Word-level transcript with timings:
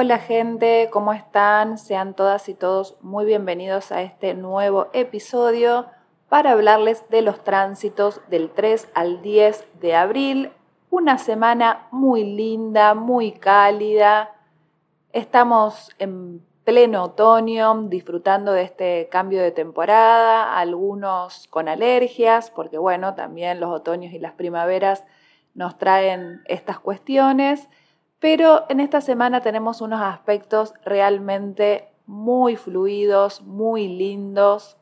Hola 0.00 0.18
gente, 0.18 0.90
¿cómo 0.92 1.12
están? 1.12 1.76
Sean 1.76 2.14
todas 2.14 2.48
y 2.48 2.54
todos 2.54 2.96
muy 3.00 3.24
bienvenidos 3.24 3.90
a 3.90 4.00
este 4.00 4.32
nuevo 4.32 4.86
episodio 4.92 5.86
para 6.28 6.52
hablarles 6.52 7.08
de 7.08 7.20
los 7.20 7.42
tránsitos 7.42 8.20
del 8.30 8.50
3 8.50 8.90
al 8.94 9.22
10 9.22 9.66
de 9.80 9.96
abril. 9.96 10.52
Una 10.90 11.18
semana 11.18 11.88
muy 11.90 12.22
linda, 12.22 12.94
muy 12.94 13.32
cálida. 13.32 14.36
Estamos 15.12 15.90
en 15.98 16.46
pleno 16.62 17.02
otoño, 17.02 17.82
disfrutando 17.88 18.52
de 18.52 18.62
este 18.62 19.08
cambio 19.10 19.42
de 19.42 19.50
temporada, 19.50 20.60
algunos 20.60 21.48
con 21.48 21.68
alergias, 21.68 22.52
porque 22.52 22.78
bueno, 22.78 23.16
también 23.16 23.58
los 23.58 23.70
otoños 23.70 24.12
y 24.12 24.20
las 24.20 24.34
primaveras 24.34 25.04
nos 25.54 25.76
traen 25.76 26.42
estas 26.46 26.78
cuestiones. 26.78 27.68
Pero 28.20 28.64
en 28.68 28.80
esta 28.80 29.00
semana 29.00 29.40
tenemos 29.40 29.80
unos 29.80 30.00
aspectos 30.00 30.74
realmente 30.84 31.88
muy 32.06 32.56
fluidos, 32.56 33.42
muy 33.42 33.86
lindos. 33.86 34.76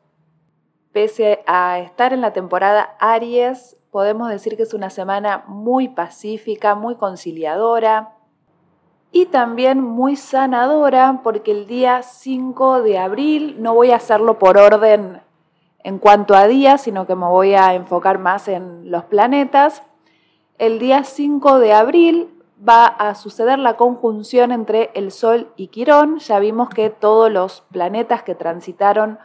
Pese 0.92 1.42
a 1.46 1.78
estar 1.80 2.14
en 2.14 2.22
la 2.22 2.32
temporada 2.32 2.96
Aries, 2.98 3.76
podemos 3.90 4.30
decir 4.30 4.56
que 4.56 4.62
es 4.62 4.72
una 4.72 4.88
semana 4.88 5.44
muy 5.48 5.88
pacífica, 5.88 6.74
muy 6.74 6.96
conciliadora 6.96 8.14
y 9.12 9.26
también 9.26 9.82
muy 9.82 10.16
sanadora 10.16 11.20
porque 11.22 11.50
el 11.50 11.66
día 11.66 12.02
5 12.02 12.82
de 12.82 12.98
abril, 12.98 13.56
no 13.58 13.74
voy 13.74 13.90
a 13.90 13.96
hacerlo 13.96 14.38
por 14.38 14.56
orden 14.56 15.20
en 15.84 15.98
cuanto 15.98 16.34
a 16.34 16.46
días, 16.46 16.82
sino 16.82 17.06
que 17.06 17.14
me 17.14 17.26
voy 17.26 17.54
a 17.54 17.74
enfocar 17.74 18.18
más 18.18 18.48
en 18.48 18.90
los 18.90 19.04
planetas. 19.04 19.82
El 20.58 20.78
día 20.78 21.04
5 21.04 21.58
de 21.58 21.72
abril 21.74 22.35
va 22.66 22.86
a 22.86 23.14
suceder 23.14 23.58
la 23.58 23.76
conjunción 23.76 24.52
entre 24.52 24.90
el 24.94 25.12
Sol 25.12 25.52
y 25.56 25.68
Quirón. 25.68 26.18
Ya 26.18 26.38
vimos 26.38 26.68
que 26.70 26.90
todos 26.90 27.30
los 27.30 27.62
planetas 27.72 28.22
que 28.22 28.34
transitaron 28.34 29.18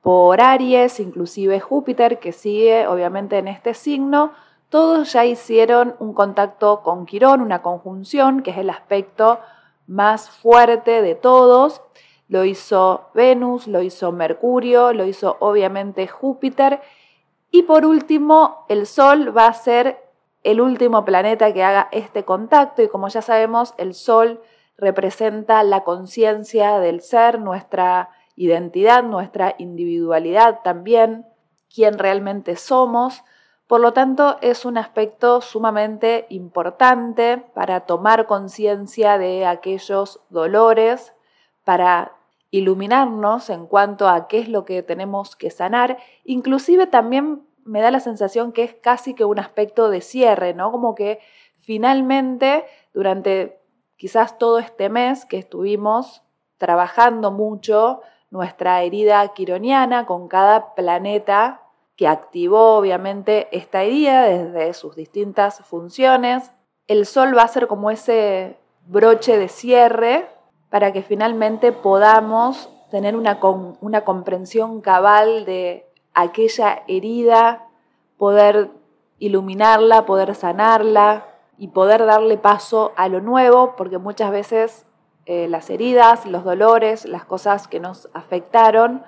por 0.00 0.40
Aries, 0.40 0.98
inclusive 0.98 1.60
Júpiter, 1.60 2.18
que 2.18 2.32
sigue 2.32 2.86
obviamente 2.88 3.38
en 3.38 3.48
este 3.48 3.74
signo, 3.74 4.32
todos 4.68 5.12
ya 5.12 5.24
hicieron 5.24 5.94
un 5.98 6.12
contacto 6.12 6.82
con 6.82 7.06
Quirón, 7.06 7.40
una 7.40 7.62
conjunción, 7.62 8.42
que 8.42 8.50
es 8.50 8.58
el 8.58 8.70
aspecto 8.70 9.38
más 9.86 10.30
fuerte 10.30 11.02
de 11.02 11.14
todos. 11.14 11.82
Lo 12.28 12.44
hizo 12.44 13.10
Venus, 13.14 13.68
lo 13.68 13.82
hizo 13.82 14.10
Mercurio, 14.12 14.92
lo 14.92 15.04
hizo 15.04 15.36
obviamente 15.40 16.08
Júpiter. 16.08 16.80
Y 17.50 17.64
por 17.64 17.84
último, 17.84 18.64
el 18.68 18.86
Sol 18.86 19.36
va 19.36 19.46
a 19.46 19.52
ser 19.52 20.01
el 20.42 20.60
último 20.60 21.04
planeta 21.04 21.52
que 21.52 21.62
haga 21.62 21.88
este 21.92 22.24
contacto 22.24 22.82
y 22.82 22.88
como 22.88 23.08
ya 23.08 23.22
sabemos, 23.22 23.74
el 23.78 23.94
Sol 23.94 24.42
representa 24.76 25.62
la 25.62 25.84
conciencia 25.84 26.78
del 26.78 27.00
ser, 27.00 27.38
nuestra 27.38 28.10
identidad, 28.34 29.04
nuestra 29.04 29.54
individualidad 29.58 30.60
también, 30.64 31.26
quién 31.72 31.98
realmente 31.98 32.56
somos. 32.56 33.22
Por 33.66 33.80
lo 33.80 33.92
tanto, 33.92 34.38
es 34.40 34.64
un 34.64 34.78
aspecto 34.78 35.40
sumamente 35.40 36.26
importante 36.28 37.38
para 37.54 37.80
tomar 37.80 38.26
conciencia 38.26 39.18
de 39.18 39.46
aquellos 39.46 40.20
dolores, 40.28 41.14
para 41.64 42.12
iluminarnos 42.50 43.48
en 43.48 43.66
cuanto 43.66 44.08
a 44.08 44.28
qué 44.28 44.40
es 44.40 44.48
lo 44.48 44.64
que 44.64 44.82
tenemos 44.82 45.36
que 45.36 45.50
sanar, 45.50 45.98
inclusive 46.24 46.86
también 46.86 47.46
me 47.64 47.80
da 47.80 47.90
la 47.90 48.00
sensación 48.00 48.52
que 48.52 48.64
es 48.64 48.74
casi 48.74 49.14
que 49.14 49.24
un 49.24 49.38
aspecto 49.38 49.90
de 49.90 50.00
cierre, 50.00 50.54
¿no? 50.54 50.70
Como 50.70 50.94
que 50.94 51.20
finalmente 51.58 52.64
durante 52.92 53.60
quizás 53.96 54.38
todo 54.38 54.58
este 54.58 54.88
mes 54.88 55.24
que 55.24 55.38
estuvimos 55.38 56.22
trabajando 56.58 57.30
mucho 57.30 58.00
nuestra 58.30 58.82
herida 58.82 59.26
quironiana 59.28 60.06
con 60.06 60.28
cada 60.28 60.74
planeta 60.74 61.62
que 61.96 62.08
activó 62.08 62.76
obviamente 62.76 63.48
esta 63.52 63.82
herida 63.82 64.22
desde 64.22 64.72
sus 64.74 64.96
distintas 64.96 65.60
funciones, 65.60 66.50
el 66.86 67.06
sol 67.06 67.36
va 67.36 67.42
a 67.42 67.48
ser 67.48 67.68
como 67.68 67.90
ese 67.90 68.56
broche 68.86 69.38
de 69.38 69.48
cierre 69.48 70.26
para 70.70 70.92
que 70.92 71.02
finalmente 71.02 71.72
podamos 71.72 72.70
tener 72.90 73.16
una, 73.16 73.38
una 73.80 74.04
comprensión 74.04 74.80
cabal 74.80 75.44
de 75.44 75.91
aquella 76.14 76.82
herida, 76.88 77.68
poder 78.18 78.70
iluminarla, 79.18 80.06
poder 80.06 80.34
sanarla 80.34 81.26
y 81.58 81.68
poder 81.68 82.04
darle 82.06 82.38
paso 82.38 82.92
a 82.96 83.08
lo 83.08 83.20
nuevo, 83.20 83.74
porque 83.76 83.98
muchas 83.98 84.30
veces 84.30 84.86
eh, 85.26 85.46
las 85.48 85.70
heridas, 85.70 86.26
los 86.26 86.44
dolores, 86.44 87.04
las 87.04 87.24
cosas 87.24 87.68
que 87.68 87.78
nos 87.78 88.08
afectaron 88.14 89.04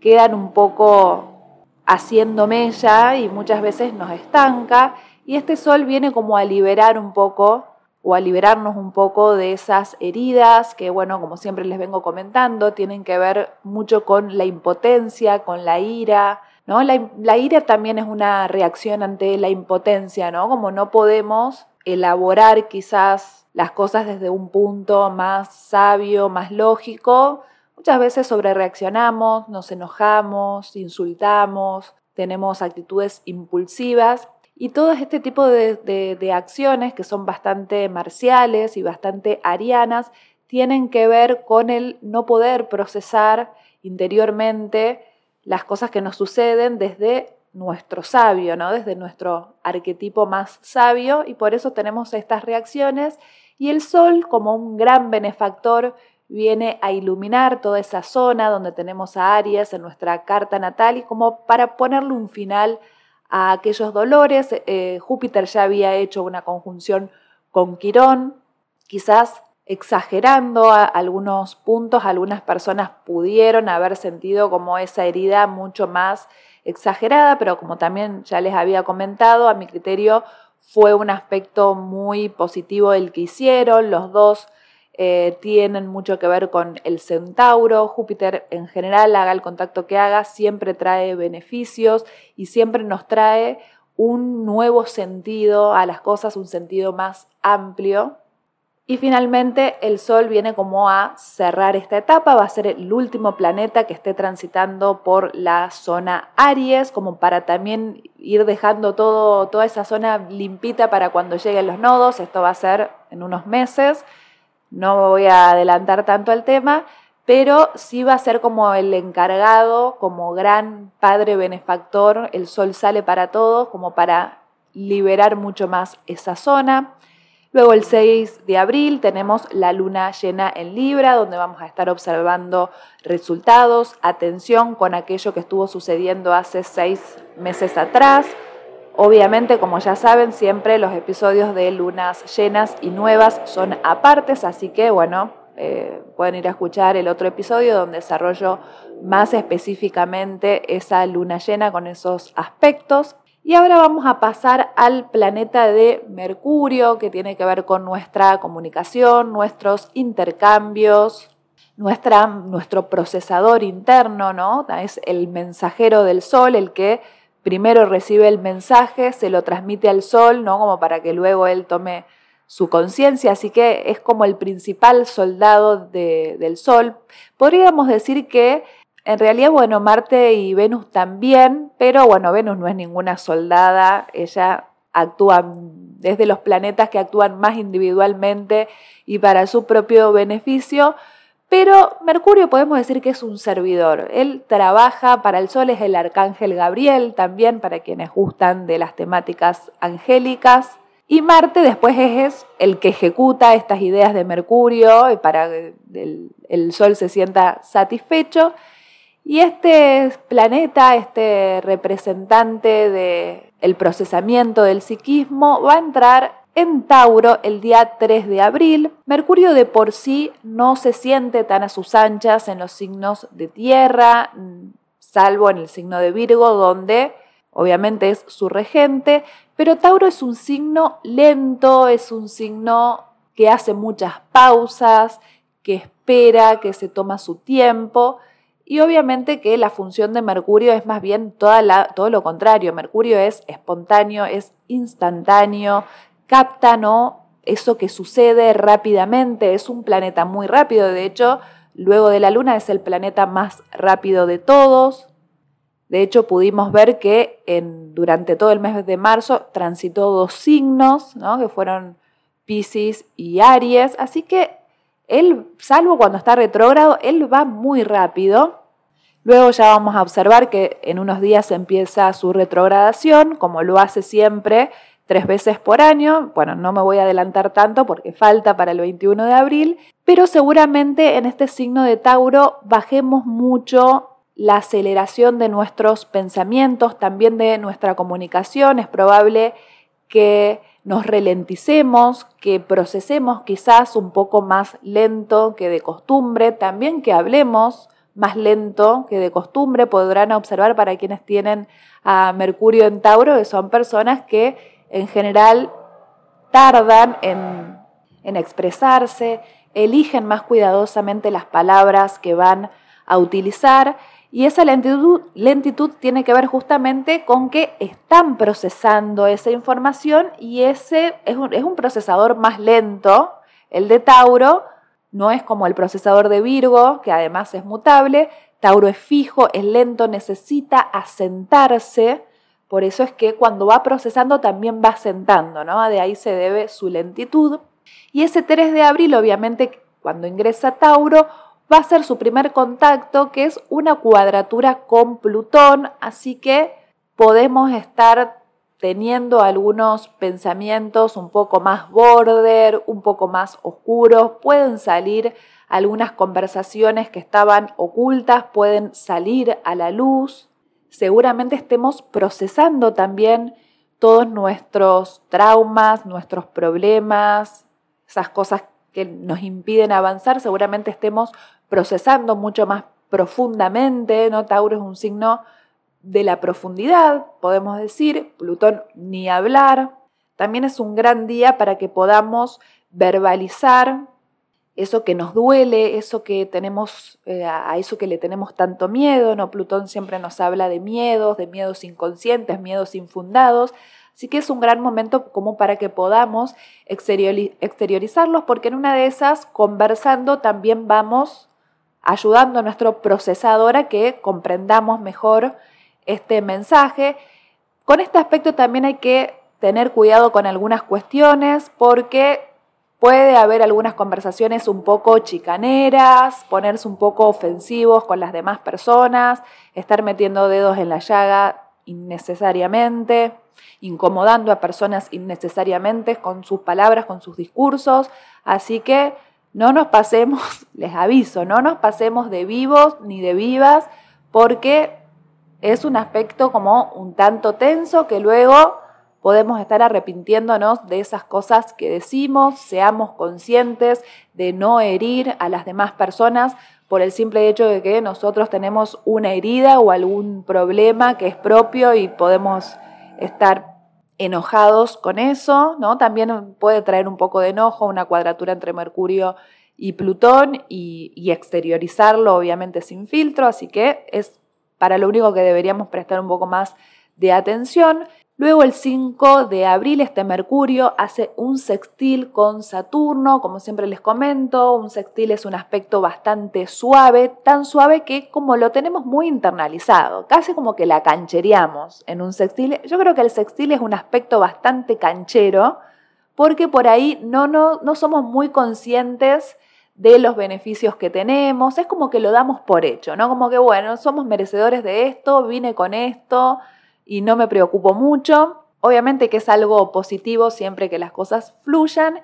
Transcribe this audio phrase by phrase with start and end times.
[0.00, 4.94] quedan un poco haciendo mella y muchas veces nos estanca.
[5.26, 7.66] Y este sol viene como a liberar un poco
[8.02, 12.72] o a liberarnos un poco de esas heridas que, bueno, como siempre les vengo comentando,
[12.72, 16.82] tienen que ver mucho con la impotencia, con la ira, ¿no?
[16.82, 20.48] La, ira también es una reacción ante la impotencia, ¿no?
[20.48, 27.42] Como no podemos elaborar quizás las cosas desde un punto más sabio, más lógico,
[27.76, 34.28] muchas veces sobrereaccionamos, nos enojamos, insultamos, tenemos actitudes impulsivas
[34.62, 40.12] y todo este tipo de, acciones que son bastante marciales y bastante arianas
[40.48, 45.02] tienen que ver con el no poder procesar interiormente
[45.44, 48.70] las cosas que nos suceden desde nuestro sabio, ¿no?
[48.70, 53.18] desde nuestro arquetipo más sabio y por eso tenemos estas reacciones
[53.56, 55.96] y el sol como un gran benefactor
[56.28, 61.02] viene a iluminar toda esa zona donde tenemos a Aries en nuestra carta natal y
[61.02, 62.99] como para ponerle un final a
[63.30, 64.48] aquellos dolores.
[64.66, 67.10] Eh, Júpiter ya había hecho una conjunción
[67.50, 68.34] con Quirón,
[68.86, 76.28] quizás exagerando algunos puntos, algunas personas pudieron haber sentido como esa herida mucho más
[76.64, 80.24] exagerada, pero como también ya les había comentado, a mi criterio
[80.58, 84.48] fue un aspecto muy positivo el que hicieron, los dos
[85.02, 87.88] eh, tienen mucho que ver con el centauro.
[87.88, 92.04] Júpiter en general, haga el contacto que haga, siempre trae beneficios
[92.36, 93.60] y siempre nos trae
[93.96, 98.18] un nuevo sentido a las cosas, un sentido más amplio.
[98.86, 103.36] Y finalmente el Sol viene como a cerrar esta etapa, va a ser el último
[103.36, 109.64] planeta que esté transitando por la zona Aries, como para también ir dejando todo, toda
[109.64, 114.04] esa zona limpita para cuando lleguen los nodos, esto va a ser en unos meses.
[114.70, 116.84] No voy a adelantar tanto el tema,
[117.24, 123.02] pero sí va a ser como el encargado, como gran padre benefactor, el sol sale
[123.02, 124.38] para todos, como para
[124.72, 126.94] liberar mucho más esa zona.
[127.52, 131.90] Luego el 6 de abril tenemos la luna llena en Libra, donde vamos a estar
[131.90, 132.70] observando
[133.02, 138.26] resultados, atención con aquello que estuvo sucediendo hace seis meses atrás,
[139.02, 144.68] Obviamente, como ya saben, siempre los episodios de lunas llenas y nuevas son apartes, así
[144.68, 148.58] que bueno, eh, pueden ir a escuchar el otro episodio donde desarrollo
[149.02, 153.16] más específicamente esa luna llena con esos aspectos.
[153.42, 158.38] Y ahora vamos a pasar al planeta de Mercurio, que tiene que ver con nuestra
[158.38, 161.30] comunicación, nuestros intercambios,
[161.78, 164.66] nuestra, nuestro procesador interno, ¿no?
[164.78, 167.00] Es el mensajero del Sol, el que
[167.42, 170.58] primero recibe el mensaje, se lo transmite al Sol, ¿no?
[170.58, 172.04] Como para que luego él tome
[172.46, 176.96] su conciencia, así que es como el principal soldado del Sol.
[177.36, 178.64] Podríamos decir que
[179.04, 184.66] en realidad, bueno, Marte y Venus también, pero bueno, Venus no es ninguna soldada, ella
[184.92, 188.68] actúa desde los planetas que actúan más individualmente
[189.06, 190.96] y para su propio beneficio,
[191.50, 194.08] pero Mercurio podemos decir que es un servidor.
[194.12, 198.94] Él trabaja para el Sol, es el arcángel Gabriel, también para quienes gustan de las
[198.94, 200.78] temáticas angélicas.
[201.08, 205.74] Y Marte después es el que ejecuta estas ideas de Mercurio para que
[206.48, 208.54] el Sol se sienta satisfecho.
[209.24, 217.60] Y este planeta, este representante del procesamiento del psiquismo, va a entrar en Tauro el
[217.60, 218.92] día 3 de abril.
[219.06, 223.48] Mercurio de por sí no se siente tan a sus anchas en los signos de
[223.48, 224.30] tierra,
[224.98, 227.14] salvo en el signo de Virgo, donde
[227.50, 229.24] obviamente es su regente,
[229.56, 233.04] pero Tauro es un signo lento, es un signo
[233.34, 235.20] que hace muchas pausas,
[235.62, 238.18] que espera, que se toma su tiempo.
[238.64, 242.72] Y obviamente que la función de Mercurio es más bien todo lo contrario.
[242.72, 245.84] Mercurio es espontáneo, es instantáneo,
[246.30, 247.26] capta ¿no?
[247.42, 249.52] eso que sucede rápidamente.
[249.54, 250.86] Es un planeta muy rápido.
[250.86, 251.40] De hecho,
[251.74, 255.08] luego de la Luna es el planeta más rápido de todos.
[255.88, 261.16] De hecho, pudimos ver que en, durante todo el mes de marzo transitó dos signos,
[261.16, 261.36] ¿no?
[261.40, 261.96] que fueron
[262.44, 263.96] Pisces y Aries.
[263.98, 264.56] Así que
[265.08, 268.60] él, salvo cuando está retrógrado, él va muy rápido.
[269.24, 274.02] Luego ya vamos a observar que en unos días empieza su retrogradación, como lo hace
[274.02, 274.70] siempre,
[275.10, 276.30] tres veces por año.
[276.36, 280.28] Bueno, no me voy a adelantar tanto porque falta para el 21 de abril, pero
[280.28, 287.58] seguramente en este signo de Tauro bajemos mucho la aceleración de nuestros pensamientos, también de
[287.58, 288.78] nuestra comunicación.
[288.78, 289.52] Es probable
[290.06, 297.12] que nos relenticemos, que procesemos quizás un poco más lento que de costumbre, también que
[297.12, 299.88] hablemos más lento que de costumbre.
[299.88, 301.66] Podrán observar para quienes tienen
[302.04, 305.72] a Mercurio en Tauro que son personas que en general
[306.50, 307.78] tardan en,
[308.22, 309.40] en expresarse,
[309.74, 312.70] eligen más cuidadosamente las palabras que van
[313.06, 313.96] a utilizar
[314.32, 320.62] y esa lentitud, lentitud, tiene que ver justamente con que están procesando esa información y
[320.62, 323.32] ese es un, es un procesador más lento,
[323.70, 324.64] el de Tauro,
[325.10, 328.30] no es como el procesador de Virgo, que además es mutable.
[328.60, 332.24] Tauro es fijo, es lento, necesita asentarse.
[332.70, 335.88] Por eso es que cuando va procesando también va asentando, ¿no?
[335.88, 337.58] De ahí se debe su lentitud.
[338.12, 341.26] Y ese 3 de abril, obviamente, cuando ingresa Tauro,
[341.70, 345.90] va a ser su primer contacto, que es una cuadratura con Plutón.
[346.00, 346.72] Así que
[347.16, 348.38] podemos estar
[348.78, 355.34] teniendo algunos pensamientos un poco más border, un poco más oscuros, pueden salir
[355.66, 360.49] algunas conversaciones que estaban ocultas, pueden salir a la luz.
[360.90, 363.54] Seguramente estemos procesando también
[363.98, 367.64] todos nuestros traumas, nuestros problemas,
[368.08, 371.30] esas cosas que nos impiden avanzar, seguramente estemos
[371.68, 374.46] procesando mucho más profundamente, ¿no?
[374.46, 375.40] Tauro es un signo
[376.02, 379.96] de la profundidad, podemos decir, Plutón ni hablar.
[380.36, 384.06] También es un gran día para que podamos verbalizar
[384.76, 389.36] eso que nos duele, eso que tenemos, eh, a eso que le tenemos tanto miedo,
[389.36, 389.50] ¿no?
[389.50, 393.74] Plutón siempre nos habla de miedos, de miedos inconscientes, miedos infundados.
[394.14, 396.54] Así que es un gran momento como para que podamos
[396.86, 401.48] exteriorizarlos, porque en una de esas, conversando, también vamos
[402.02, 405.56] ayudando a nuestro procesador a que comprendamos mejor
[406.06, 407.16] este mensaje.
[407.84, 412.49] Con este aspecto también hay que tener cuidado con algunas cuestiones porque
[413.00, 419.42] puede haber algunas conversaciones un poco chicaneras, ponerse un poco ofensivos con las demás personas,
[419.74, 423.32] estar metiendo dedos en la llaga innecesariamente,
[423.80, 428.10] incomodando a personas innecesariamente con sus palabras, con sus discursos.
[428.44, 429.14] Así que
[429.54, 433.88] no nos pasemos, les aviso, no nos pasemos de vivos ni de vivas
[434.30, 434.98] porque
[435.62, 438.78] es un aspecto como un tanto tenso que luego
[439.22, 444.02] podemos estar arrepintiéndonos de esas cosas que decimos, seamos conscientes
[444.34, 446.56] de no herir a las demás personas
[446.88, 451.36] por el simple hecho de que nosotros tenemos una herida o algún problema que es
[451.36, 452.76] propio y podemos
[453.18, 453.66] estar
[454.18, 455.98] enojados con eso, ¿no?
[455.98, 459.36] También puede traer un poco de enojo, una cuadratura entre Mercurio
[459.76, 464.40] y Plutón y, y exteriorizarlo obviamente sin filtro, así que es
[464.76, 466.74] para lo único que deberíamos prestar un poco más
[467.16, 468.08] de atención.
[468.40, 474.00] Luego el 5 de abril este Mercurio hace un sextil con Saturno, como siempre les
[474.00, 479.28] comento, un sextil es un aspecto bastante suave, tan suave que como lo tenemos muy
[479.28, 482.80] internalizado, casi como que la canchereamos en un sextil.
[482.86, 485.76] Yo creo que el sextil es un aspecto bastante canchero
[486.34, 489.58] porque por ahí no, no, no somos muy conscientes
[489.96, 493.28] de los beneficios que tenemos, es como que lo damos por hecho, ¿no?
[493.28, 496.58] Como que bueno, somos merecedores de esto, vine con esto
[497.10, 498.66] y no me preocupo mucho.
[498.78, 502.20] Obviamente que es algo positivo siempre que las cosas fluyan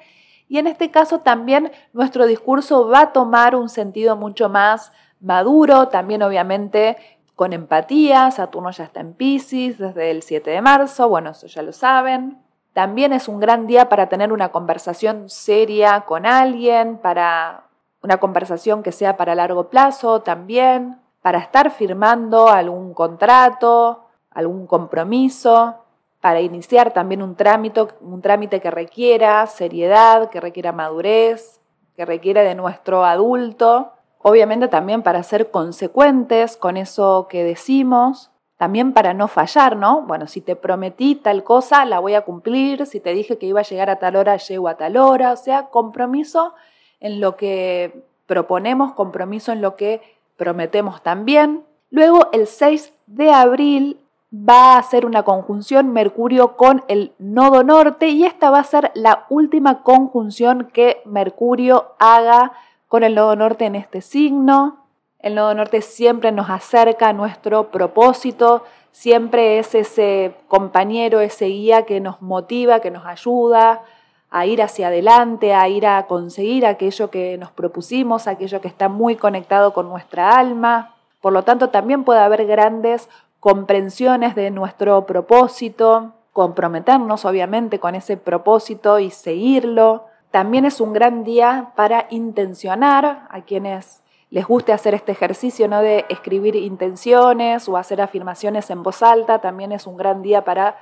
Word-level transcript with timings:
y 0.49 0.59
en 0.59 0.69
este 0.69 0.93
caso 0.93 1.19
también 1.23 1.73
nuestro 1.93 2.25
discurso 2.25 2.87
va 2.87 3.01
a 3.01 3.13
tomar 3.13 3.57
un 3.57 3.69
sentido 3.69 4.15
mucho 4.15 4.49
más 4.49 4.93
maduro, 5.21 5.89
también 5.89 6.23
obviamente 6.23 6.97
con 7.35 7.53
empatía. 7.53 8.31
Saturno 8.31 8.71
ya 8.71 8.85
está 8.85 9.01
en 9.01 9.15
Pisces 9.15 9.77
desde 9.77 10.13
el 10.13 10.23
7 10.23 10.51
de 10.51 10.63
marzo, 10.63 11.09
bueno, 11.09 11.31
eso 11.31 11.49
ya 11.49 11.63
lo 11.63 11.73
saben. 11.73 12.39
También 12.73 13.13
es 13.13 13.27
un 13.27 13.41
gran 13.41 13.67
día 13.67 13.89
para 13.89 14.09
tener 14.09 14.33
una 14.33 14.51
conversación 14.51 15.29
seria 15.29 16.03
con 16.03 16.27
alguien, 16.27 16.99
para 16.99 17.65
una 18.05 18.19
conversación 18.19 18.85
que 18.85 18.93
sea 18.93 19.17
para 19.17 19.35
largo 19.35 19.69
plazo 19.69 20.23
también, 20.23 21.01
para 21.23 21.39
estar 21.39 21.73
firmando 21.73 22.49
algún 22.49 22.95
contrato, 22.95 24.06
algún 24.37 24.67
compromiso, 24.67 25.77
para 26.21 26.41
iniciar 26.43 26.93
también 26.93 27.23
un 27.23 27.37
trámite, 27.37 27.87
un 28.01 28.21
trámite 28.21 28.61
que 28.61 28.71
requiera 28.71 29.47
seriedad, 29.47 30.29
que 30.29 30.41
requiera 30.41 30.73
madurez, 30.73 31.61
que 31.97 32.05
requiera 32.05 32.43
de 32.43 32.55
nuestro 32.55 33.05
adulto. 33.05 33.93
Obviamente 34.19 34.69
también 34.69 35.03
para 35.03 35.23
ser 35.23 35.51
consecuentes 35.51 36.59
con 36.59 36.77
eso 36.77 37.29
que 37.31 37.45
decimos, 37.45 38.31
también 38.59 38.93
para 38.93 39.15
no 39.15 39.27
fallar, 39.27 39.77
¿no? 39.77 40.03
Bueno, 40.03 40.27
si 40.27 40.43
te 40.43 40.55
prometí 40.55 41.15
tal 41.15 41.43
cosa, 41.43 41.85
la 41.87 41.99
voy 41.99 42.15
a 42.15 42.23
cumplir, 42.23 42.85
si 42.87 43.01
te 43.01 43.15
dije 43.15 43.39
que 43.39 43.47
iba 43.47 43.61
a 43.61 43.65
llegar 43.65 43.89
a 43.89 43.97
tal 43.97 44.17
hora, 44.17 44.37
llego 44.37 44.69
a 44.69 44.77
tal 44.77 44.99
hora, 44.99 45.33
o 45.33 45.37
sea, 45.37 45.67
compromiso 45.67 46.55
en 47.01 47.21
lo 47.21 47.37
que 47.37 48.05
proponemos, 48.27 48.93
compromiso 48.93 49.53
en 49.53 49.63
lo 49.63 49.77
que 49.77 50.03
prometemos 50.37 51.03
también. 51.03 51.65
Luego, 51.91 52.29
el 52.33 52.47
6 52.47 52.93
de 53.07 53.31
abril 53.31 54.01
va 54.49 54.77
a 54.77 54.83
ser 54.83 55.07
una 55.07 55.23
conjunción 55.23 55.93
Mercurio 55.93 56.57
con 56.57 56.85
el 56.89 57.13
nodo 57.19 57.63
norte 57.63 58.09
y 58.09 58.25
esta 58.25 58.51
va 58.51 58.59
a 58.59 58.65
ser 58.65 58.91
la 58.95 59.27
última 59.29 59.83
conjunción 59.83 60.69
que 60.73 61.01
Mercurio 61.05 61.95
haga 61.99 62.53
con 62.89 63.03
el 63.03 63.15
nodo 63.15 63.37
norte 63.37 63.65
en 63.65 63.77
este 63.77 64.01
signo. 64.01 64.85
El 65.19 65.35
nodo 65.35 65.55
norte 65.55 65.81
siempre 65.83 66.33
nos 66.33 66.51
acerca 66.51 67.09
a 67.09 67.13
nuestro 67.13 67.71
propósito, 67.71 68.65
siempre 68.93 69.59
es 69.59 69.75
ese 69.75 70.35
compañero, 70.49 71.21
ese 71.21 71.47
guía 71.47 71.83
que 71.83 72.01
nos 72.01 72.21
motiva, 72.21 72.81
que 72.81 72.91
nos 72.91 73.07
ayuda 73.07 73.83
a 74.31 74.47
ir 74.47 74.61
hacia 74.61 74.89
adelante, 74.89 75.55
a 75.55 75.69
ir 75.69 75.87
a 75.87 76.07
conseguir 76.07 76.67
aquello 76.67 77.11
que 77.11 77.39
nos 77.39 77.51
propusimos, 77.51 78.27
aquello 78.27 78.61
que 78.61 78.69
está 78.69 78.89
muy 78.89 79.17
conectado 79.17 79.73
con 79.73 79.89
nuestra 79.89 80.37
alma. 80.37 80.95
Por 81.21 81.33
lo 81.33 81.43
tanto, 81.43 81.71
también 81.71 82.05
puede 82.05 82.21
haber 82.21 82.47
grandes 82.47 83.09
comprensiones 83.41 84.35
de 84.35 84.51
nuestro 84.51 85.07
propósito, 85.07 86.15
comprometernos 86.33 87.25
obviamente 87.25 87.79
con 87.79 87.95
ese 87.95 88.17
propósito 88.17 88.99
y 88.99 89.11
seguirlo. 89.11 90.07
También 90.31 90.65
es 90.65 90.81
un 90.81 90.93
gran 90.93 91.25
día 91.25 91.73
para 91.77 92.07
intencionar 92.11 93.27
a 93.31 93.41
quienes 93.43 94.03
les 94.31 94.47
guste 94.47 94.73
hacer 94.73 94.95
este 94.95 95.13
ejercicio 95.13 95.69
¿no? 95.69 95.81
de 95.81 96.05
escribir 96.09 96.57
intenciones 96.57 97.69
o 97.69 97.77
hacer 97.77 98.01
afirmaciones 98.01 98.69
en 98.71 98.83
voz 98.83 99.03
alta, 99.03 99.41
también 99.41 99.73
es 99.73 99.87
un 99.87 99.97
gran 99.97 100.23
día 100.23 100.45
para 100.45 100.77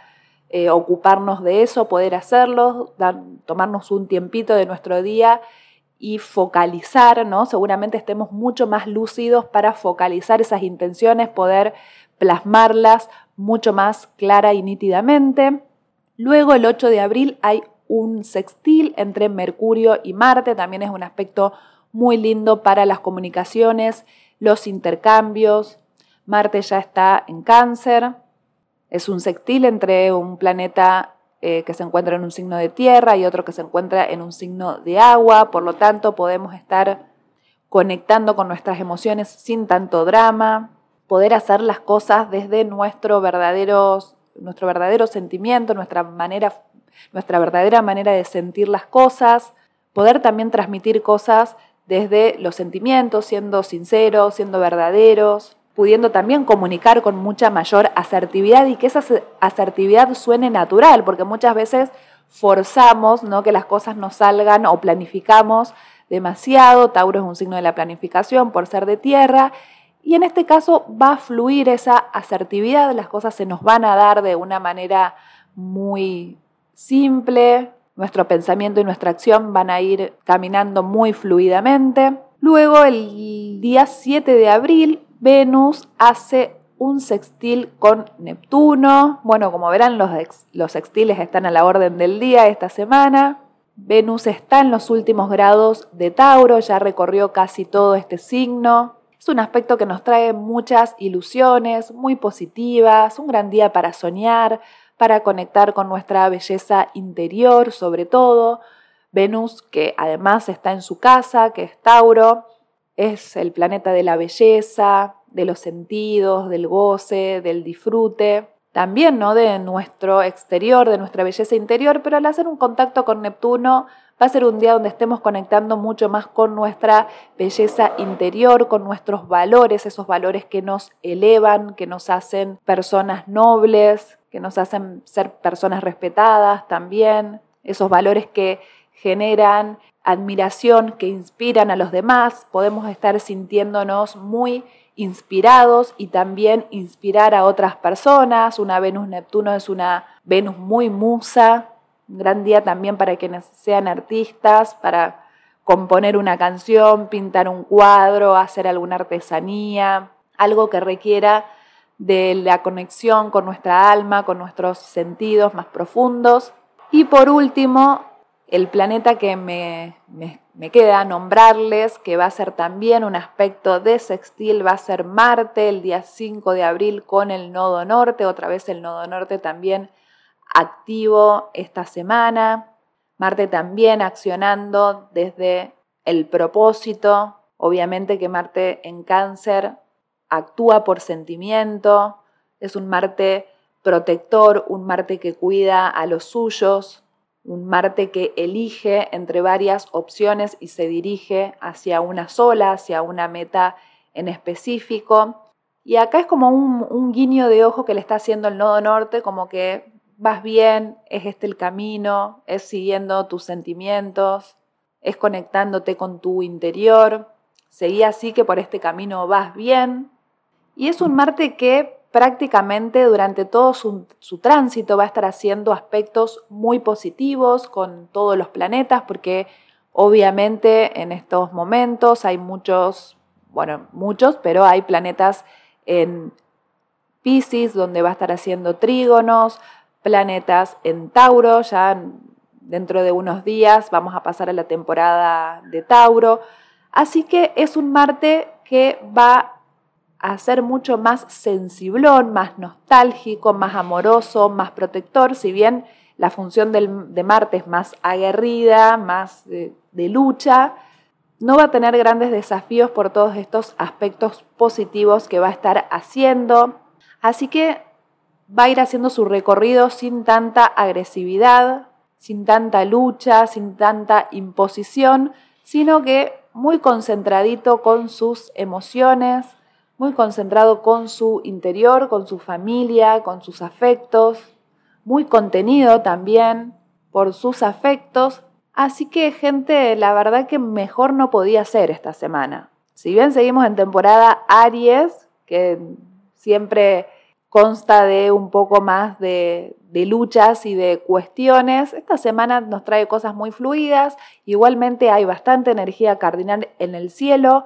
eh, 0.49 0.70
ocuparnos 0.70 1.42
de 1.42 1.62
eso, 1.62 1.88
poder 1.88 2.14
hacerlo, 2.14 2.94
tomarnos 3.44 3.90
un 3.90 4.06
tiempito 4.06 4.54
de 4.54 4.66
nuestro 4.66 5.02
día 5.02 5.40
y 5.99 6.18
focalizar, 6.18 7.26
¿no? 7.26 7.46
Seguramente 7.46 7.96
estemos 7.96 8.30
mucho 8.30 8.66
más 8.66 8.87
lúcidos 8.87 9.46
para 9.46 9.73
focalizar 9.73 10.40
esas 10.40 10.62
intenciones, 10.62 11.28
poder 11.28 11.75
plasmarlas 12.18 13.09
mucho 13.37 13.73
más 13.73 14.06
clara 14.16 14.54
y 14.54 14.62
nítidamente. 14.62 15.62
Luego, 16.16 16.54
el 16.54 16.66
8 16.66 16.88
de 16.88 17.00
abril, 17.00 17.38
hay 17.42 17.62
un 17.88 18.25
sextil 18.25 18.94
entre 18.97 19.28
Mercurio 19.28 20.00
y 20.02 20.12
Marte, 20.12 20.54
también 20.54 20.83
es 20.83 20.90
un 20.90 21.02
aspecto 21.02 21.52
muy 21.92 22.16
lindo 22.16 22.62
para 22.62 22.87
las 22.87 23.00
comunicaciones, 23.00 24.04
los 24.38 24.66
intercambios. 24.66 25.78
Marte 26.26 26.62
ya 26.62 26.78
está 26.78 27.25
en 27.28 27.42
cáncer, 27.42 28.14
es 28.90 29.09
un 29.09 29.21
sextil 29.21 29.64
entre 29.64 30.12
un 30.12 30.38
planeta 30.38 31.14
eh, 31.42 31.62
que 31.64 31.75
se 31.75 31.83
encuentra 31.83 32.16
en 32.16 32.25
un 32.25 32.30
signo 32.30 32.56
de 32.56 32.68
tierra 32.68 33.16
y 33.16 33.26
otro 33.26 33.44
que 33.44 33.52
se 33.52 33.61
encuentra 33.61 34.04
en 34.06 34.23
un 34.23 34.33
signo 34.33 34.78
de 34.78 34.99
agua, 34.99 35.50
por 35.50 35.62
lo 35.62 35.75
tanto 35.75 36.14
podemos 36.14 36.54
estar 36.54 37.06
conectando 37.68 38.35
con 38.35 38.49
nuestras 38.49 38.80
emociones 38.80 39.28
sin 39.28 39.66
tanto 39.66 40.04
drama 40.04 40.71
poder 41.06 41.34
hacer 41.34 41.61
las 41.61 41.80
cosas 41.80 42.30
desde 42.30 42.64
nuestro 42.64 43.20
verdadero, 43.20 43.99
nuestro 44.37 44.66
verdadero 44.66 45.06
sentimiento, 45.06 45.75
nuestra, 45.75 46.02
manera, 46.02 46.62
nuestra 47.12 47.38
verdadera 47.38 47.82
manera 47.82 48.12
de 48.12 48.25
sentir 48.25 48.68
las 48.68 48.87
cosas, 48.87 49.52
poder 49.92 50.20
también 50.20 50.50
transmitir 50.50 51.02
cosas 51.02 51.56
desde 51.87 52.37
los 52.38 52.54
sentimientos, 52.54 53.26
siendo 53.26 53.62
sinceros, 53.62 54.34
siendo 54.34 54.58
verdaderos, 54.58 55.56
pudiendo 55.75 56.11
también 56.11 56.44
comunicar 56.44 57.02
con 57.02 57.16
mucha 57.16 57.50
mayor 57.50 57.90
asertividad 57.94 58.66
y 58.66 58.76
que 58.76 58.87
esa 58.87 59.02
asertividad 59.40 60.14
suene 60.14 60.49
natural, 60.49 61.04
porque 61.04 61.25
muchas 61.25 61.54
veces 61.54 61.90
forzamos 62.28 63.23
¿no? 63.23 63.42
que 63.42 63.52
las 63.52 63.64
cosas 63.64 63.96
no 63.96 64.11
salgan 64.11 64.66
o 64.66 64.80
planificamos 64.80 65.75
demasiado. 66.08 66.90
Tauro 66.90 67.20
es 67.20 67.25
un 67.25 67.37
signo 67.37 67.56
de 67.56 67.62
la 67.62 67.75
planificación 67.75 68.50
por 68.50 68.66
ser 68.66 68.87
de 68.87 68.96
tierra 68.96 69.52
y 70.04 70.14
en 70.14 70.23
este 70.23 70.44
caso 70.44 70.84
va 71.00 71.12
a 71.12 71.16
fluir 71.16 71.68
esa 71.68 71.96
asertividad, 71.96 72.94
las 72.94 73.08
cosas 73.08 73.34
se 73.34 73.46
nos 73.46 73.62
van 73.62 73.84
a 73.84 73.96
dar 73.96 74.23
de 74.23 74.37
una 74.37 74.61
manera 74.61 75.16
muy 75.54 76.38
simple, 76.75 77.73
nuestro 77.96 78.28
pensamiento 78.28 78.80
y 78.80 78.84
nuestra 78.84 79.11
acción 79.11 79.52
van 79.52 79.70
a 79.70 79.80
ir 79.80 80.12
caminando 80.25 80.82
muy 80.82 81.12
fluidamente. 81.12 82.18
Luego, 82.40 82.84
el 82.84 83.61
día 83.61 83.87
7 83.87 84.34
de 84.34 84.50
abril, 84.50 85.00
Venus 85.20 85.88
hace 85.96 86.56
un 86.76 87.00
sextil 87.00 87.70
con 87.78 88.11
Neptuno. 88.18 89.20
Bueno, 89.23 89.50
como 89.50 89.70
verán, 89.70 89.96
los, 89.96 90.11
sextiles 90.73 91.18
están 91.18 91.46
a 91.46 91.50
la 91.50 91.64
orden 91.64 91.96
del 91.96 92.20
día 92.20 92.49
esta 92.49 92.68
semana. 92.68 93.38
Venus 93.76 94.26
está 94.26 94.61
en 94.61 94.70
los 94.70 94.90
últimos 94.90 95.30
grados 95.30 95.88
de 95.92 96.11
Tauro, 96.11 96.58
ya 96.61 96.78
recorrió 96.78 97.32
casi 97.32 97.64
todo 97.64 97.94
este 97.94 98.18
signo. 98.18 98.96
Es 99.25 99.31
un 99.31 99.40
aspecto 99.40 99.78
que 99.78 99.87
nos 99.87 100.04
trae 100.04 100.35
muchas 100.35 100.95
ilusiones, 100.99 101.93
muy 101.93 102.14
positivas, 102.14 103.19
un 103.19 103.26
gran 103.26 103.49
día 103.49 103.73
para 103.73 103.95
soñar, 103.95 104.61
para 104.99 105.21
conectar 105.21 105.73
con 105.73 105.88
nuestra 105.88 106.28
belleza 106.28 106.88
interior 106.93 107.73
sobre 107.73 108.04
todo. 108.04 108.61
Venus, 109.12 109.62
que 109.62 109.95
además 109.97 110.50
está 110.50 110.73
en 110.73 110.83
su 110.83 110.99
casa, 110.99 111.54
que 111.54 111.62
es 111.62 111.81
Tauro, 111.81 112.45
es 112.97 113.35
el 113.37 113.52
planeta 113.52 113.93
de 113.93 114.02
la 114.02 114.19
belleza, 114.19 115.14
de 115.28 115.47
los 115.47 115.59
sentidos, 115.59 116.50
del 116.50 116.69
goce, 116.69 117.40
del 117.40 117.64
disfrute, 117.64 118.53
también 118.75 119.19
¿no? 119.19 119.35
de 119.35 119.59
nuestro 119.59 120.21
exterior, 120.21 120.90
de 120.90 120.99
nuestra 120.99 121.25
belleza 121.25 121.54
interior, 121.54 122.02
pero 122.02 122.19
al 122.19 122.26
hacer 122.26 122.47
un 122.47 122.59
contacto 122.59 123.07
con 123.07 123.23
Neptuno 123.23 123.87
Va 124.21 124.26
a 124.26 124.28
ser 124.28 124.45
un 124.45 124.61
día 124.61 124.75
donde 124.75 124.88
estemos 124.88 125.21
conectando 125.21 125.76
mucho 125.76 126.09
más 126.09 126.28
con 126.28 126.54
nuestra 126.54 127.09
belleza 127.37 127.93
interior, 127.99 128.69
con 128.69 128.85
nuestros 128.85 129.26
valores, 129.26 129.87
esos 129.87 130.07
valores 130.07 130.45
que 130.45 130.62
nos 130.62 130.93
elevan, 131.02 131.75
que 131.75 131.88
nos 131.88 132.11
hacen 132.11 132.61
personas 132.64 133.26
nobles, 133.26 134.19
que 134.31 134.38
nos 134.38 134.57
hacen 134.57 135.02
ser 135.04 135.33
personas 135.33 135.83
respetadas 135.83 136.69
también, 136.69 137.40
esos 137.64 137.90
valores 137.90 138.28
que 138.28 138.61
generan 138.93 139.78
admiración, 140.04 140.93
que 140.93 141.09
inspiran 141.09 141.73
a 141.73 141.76
los 141.76 141.90
demás, 141.90 142.47
podemos 142.52 142.88
estar 142.88 143.19
sintiéndonos 143.19 144.14
muy 144.14 144.62
inspirados 144.96 145.94
y 145.96 146.08
también 146.08 146.66
inspirar 146.70 147.34
a 147.34 147.44
otras 147.44 147.76
personas. 147.76 148.58
Una 148.58 148.80
Venus-Neptuno 148.80 149.54
es 149.54 149.68
una 149.68 150.06
Venus 150.24 150.56
muy 150.58 150.90
musa, 150.90 151.70
un 152.08 152.18
gran 152.18 152.44
día 152.44 152.62
también 152.62 152.96
para 152.96 153.16
quienes 153.16 153.44
sean 153.54 153.88
artistas, 153.88 154.74
para 154.74 155.24
componer 155.64 156.16
una 156.16 156.36
canción, 156.36 157.08
pintar 157.08 157.48
un 157.48 157.64
cuadro, 157.64 158.36
hacer 158.36 158.68
alguna 158.68 158.96
artesanía, 158.96 160.10
algo 160.36 160.68
que 160.68 160.80
requiera 160.80 161.46
de 161.98 162.34
la 162.34 162.62
conexión 162.62 163.30
con 163.30 163.44
nuestra 163.44 163.90
alma, 163.90 164.24
con 164.24 164.38
nuestros 164.38 164.78
sentidos 164.78 165.54
más 165.54 165.66
profundos. 165.66 166.52
Y 166.90 167.04
por 167.04 167.30
último, 167.30 168.04
el 168.48 168.68
planeta 168.68 169.16
que 169.16 169.36
me, 169.36 169.96
me, 170.08 170.40
queda 170.70 171.04
nombrarles, 171.04 171.99
que 171.99 172.16
va 172.16 172.26
a 172.26 172.30
ser 172.30 172.52
también 172.52 173.04
un 173.04 173.16
aspecto 173.16 173.80
de 173.80 173.99
sextil, 173.99 174.64
va 174.64 174.73
a 174.73 174.78
ser 174.78 175.04
Marte 175.04 175.68
el 175.68 175.82
día 175.82 176.02
5 176.02 176.52
de 176.52 176.62
abril 176.62 177.02
con 177.04 177.30
el 177.30 177.52
nodo 177.52 177.84
norte, 177.84 178.25
otra 178.25 178.49
vez 178.49 178.68
el 178.68 178.80
nodo 178.80 179.06
norte 179.06 179.38
también 179.38 179.90
activo 180.54 181.50
esta 181.54 181.84
semana. 181.84 182.76
Marte 183.18 183.46
también 183.46 184.02
accionando 184.02 185.08
desde 185.12 185.75
el 186.04 186.26
propósito. 186.26 187.37
Obviamente 187.56 188.18
que 188.18 188.28
Marte 188.28 188.80
en 188.88 189.02
cáncer 189.02 189.76
actúa 190.28 190.84
por 190.84 191.00
sentimiento, 191.00 192.18
es 192.61 192.76
un 192.76 192.88
Marte 192.88 193.49
protector, 193.82 194.64
un 194.68 194.84
Marte 194.84 195.18
que 195.18 195.34
cuida 195.34 195.88
a 195.88 196.06
los 196.06 196.25
suyos, 196.25 197.03
un 197.44 197.66
Marte 197.66 198.10
que 198.10 198.32
elige 198.36 199.14
entre 199.14 199.42
varias 199.42 199.86
opciones 199.92 200.56
y 200.60 200.68
se 200.68 200.88
dirige 200.88 201.54
hacia 201.60 202.00
una 202.00 202.28
sola, 202.28 202.72
hacia 202.72 203.02
una 203.02 203.28
meta 203.28 203.76
en 204.14 204.28
específico. 204.28 205.42
Y 205.84 205.96
acá 205.96 206.20
es 206.20 206.26
como 206.26 206.48
un, 206.48 207.12
guiño 207.12 207.48
de 207.48 207.64
ojo 207.64 207.84
que 207.84 207.92
le 207.92 208.00
está 208.00 208.14
haciendo 208.14 208.48
el 208.48 208.56
nodo 208.56 208.80
norte, 208.80 209.20
como 209.20 209.48
que 209.48 209.92
vas 210.16 210.42
bien, 210.42 210.96
es 211.10 211.26
este 211.26 211.46
el 211.46 211.56
camino, 211.56 212.42
es 212.46 212.62
siguiendo 212.62 213.26
tus 213.26 213.44
sentimientos, 213.44 214.56
es 215.02 215.18
conectándote 215.18 215.96
con 215.96 216.20
tu 216.20 216.42
interior, 216.42 217.28
seguí 217.68 218.02
así 218.02 218.32
que 218.32 218.44
por 218.46 218.58
este 218.58 218.80
camino 218.80 219.28
vas 219.28 219.54
bien. 219.54 220.10
Y 220.76 220.88
es 220.88 221.02
un 221.02 221.14
Marte 221.14 221.56
que 221.56 221.98
prácticamente 222.14 223.02
durante 223.02 223.44
todo 223.44 223.75
su, 223.75 224.06
tránsito 224.40 224.97
va 224.97 225.02
a 225.02 225.06
estar 225.06 225.25
haciendo 225.25 225.73
aspectos 225.73 226.44
muy 226.49 226.78
positivos 226.78 227.68
con 227.68 228.06
todos 228.06 228.38
los 228.38 228.47
planetas, 228.47 229.02
porque 229.02 229.49
obviamente 229.90 231.02
en 231.02 231.11
estos 231.11 231.52
momentos 231.52 232.25
hay 232.25 232.38
muchos, 232.38 233.16
bueno, 233.49 233.88
muchos, 233.90 234.37
pero 234.37 234.64
hay 234.64 234.83
planetas 234.83 235.44
en 235.87 236.33
Pisces 237.23 237.75
donde 237.75 238.00
va 238.00 238.11
a 238.11 238.12
estar 238.12 238.30
haciendo 238.30 238.76
trígonos, 238.76 239.59
planetas 240.04 240.76
en 240.85 241.11
Tauro, 241.11 241.62
ya 241.62 242.00
dentro 242.61 243.02
de 243.02 243.11
unos 243.11 243.42
días 243.42 243.90
vamos 243.90 244.14
a 244.14 244.23
pasar 244.23 244.49
a 244.49 244.52
la 244.52 244.68
temporada 244.68 245.62
de 245.64 245.83
Tauro. 245.83 246.42
Así 246.92 247.25
que 247.25 247.52
es 247.56 247.76
un 247.76 247.90
Marte 247.90 248.47
que 248.62 249.00
va 249.18 249.53
a 250.25 250.38
ser 250.38 250.62
mucho 250.62 250.97
más 250.97 251.26
sensiblón, 251.28 252.33
más 252.33 252.59
nostálgico, 252.59 253.52
más 253.52 253.75
amoroso, 253.75 254.49
más 254.49 254.71
protector, 254.71 255.35
si 255.35 255.52
bien 255.52 255.85
la 256.16 256.31
función 256.31 256.73
de 256.73 257.23
Marte 257.23 257.59
es 257.59 257.66
más 257.66 257.95
aguerrida, 258.02 258.97
más 258.97 259.45
de, 259.47 259.75
de 259.93 260.09
lucha, 260.09 260.75
no 261.40 261.57
va 261.57 261.64
a 261.64 261.71
tener 261.71 261.99
grandes 261.99 262.31
desafíos 262.31 262.90
por 262.90 263.11
todos 263.11 263.37
estos 263.37 263.75
aspectos 263.76 264.45
positivos 264.57 265.28
que 265.28 265.40
va 265.40 265.49
a 265.49 265.52
estar 265.52 265.88
haciendo. 265.90 266.80
Así 267.21 267.49
que 267.49 267.82
va 268.49 268.65
a 268.65 268.69
ir 268.71 268.80
haciendo 268.80 269.10
su 269.10 269.26
recorrido 269.26 269.91
sin 269.91 270.25
tanta 270.25 270.65
agresividad, 270.65 271.89
sin 272.17 272.47
tanta 272.47 272.84
lucha, 272.87 273.47
sin 273.47 273.76
tanta 273.76 274.28
imposición, 274.30 275.34
sino 275.65 276.02
que 276.02 276.32
muy 276.54 276.78
concentradito 276.78 277.82
con 277.82 278.08
sus 278.08 278.52
emociones, 278.54 279.45
muy 280.04 280.12
concentrado 280.12 280.82
con 280.82 281.08
su 281.08 281.40
interior, 281.45 282.10
con 282.10 282.26
su 282.26 282.38
familia, 282.38 283.23
con 283.23 283.40
sus 283.40 283.62
afectos, 283.62 284.38
muy 285.02 285.25
contenido 285.25 286.02
también 286.02 286.75
por 287.10 287.32
sus 287.32 287.62
afectos. 287.62 288.43
Así 288.75 289.06
que 289.06 289.32
gente, 289.32 289.97
la 289.97 290.12
verdad 290.12 290.47
que 290.47 290.58
mejor 290.58 291.14
no 291.14 291.30
podía 291.30 291.64
ser 291.64 291.90
esta 291.90 292.12
semana. 292.12 292.69
Si 292.93 293.14
bien 293.14 293.32
seguimos 293.32 293.64
en 293.64 293.76
temporada 293.76 294.43
Aries, 294.47 295.26
que 295.47 295.78
siempre 296.34 297.06
consta 297.49 298.04
de 298.04 298.30
un 298.30 298.50
poco 298.50 298.82
más 298.82 299.19
de, 299.19 299.75
de, 299.88 300.04
luchas 300.04 300.67
y 300.67 300.75
de 300.75 300.99
cuestiones. 300.99 301.95
Esta 301.95 302.19
semana 302.19 302.60
nos 302.60 302.84
trae 302.84 303.08
cosas 303.08 303.34
muy 303.34 303.52
fluidas, 303.52 304.19
igualmente 304.45 305.10
hay 305.10 305.25
bastante 305.25 305.71
energía 305.71 306.19
cardinal 306.19 306.69
en 306.78 306.95
el 306.95 307.10
cielo, 307.10 307.64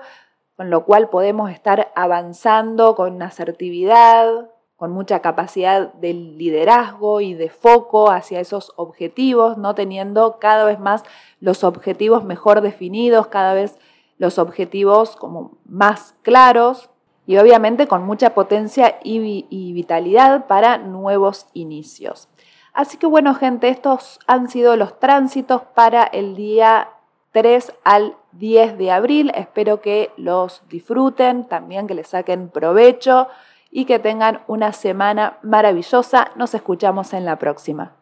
con 0.58 0.70
lo 0.70 0.84
cual 0.84 1.08
podemos 1.08 1.52
estar 1.52 1.92
avanzando 1.94 2.96
con 2.96 3.22
asertividad, 3.22 4.50
con 4.74 4.90
mucha 4.90 5.20
capacidad 5.20 5.92
de 5.94 6.12
liderazgo 6.12 7.20
y 7.20 7.34
de 7.34 7.48
foco 7.48 8.10
hacia 8.10 8.40
esos 8.40 8.72
objetivos, 8.74 9.56
no 9.56 9.76
teniendo 9.76 10.40
cada 10.40 10.64
vez 10.64 10.80
más 10.80 11.04
los 11.38 11.62
objetivos 11.62 12.24
mejor 12.24 12.60
definidos, 12.60 13.28
cada 13.28 13.54
vez 13.54 13.78
los 14.18 14.40
objetivos 14.40 15.14
como 15.14 15.52
más 15.64 16.16
claros 16.22 16.90
y 17.24 17.36
obviamente 17.36 17.86
con 17.86 18.04
mucha 18.04 18.34
potencia 18.34 18.98
y, 19.04 19.72
vitalidad 19.74 20.48
para 20.48 20.76
nuevos 20.76 21.46
inicios. 21.52 22.28
Así 22.72 22.96
que 22.96 23.06
bueno 23.06 23.36
gente, 23.36 23.68
estos 23.68 24.18
han 24.26 24.50
sido 24.50 24.74
los 24.74 24.98
tránsitos 24.98 25.62
para 25.62 26.02
el 26.02 26.34
día 26.34 26.88
3 27.30 27.74
al 27.84 28.16
10 28.38 28.78
de 28.78 28.90
abril. 28.90 29.32
Espero 29.34 29.80
que 29.80 30.10
los 30.16 30.62
disfruten, 30.68 31.44
también 31.44 31.86
que 31.86 31.94
les 31.94 32.08
saquen 32.08 32.48
provecho 32.48 33.28
y 33.70 33.84
que 33.84 33.98
tengan 33.98 34.40
una 34.46 34.72
semana 34.72 35.38
maravillosa. 35.42 36.30
Nos 36.36 36.54
escuchamos 36.54 37.12
en 37.12 37.24
la 37.24 37.38
próxima. 37.38 37.97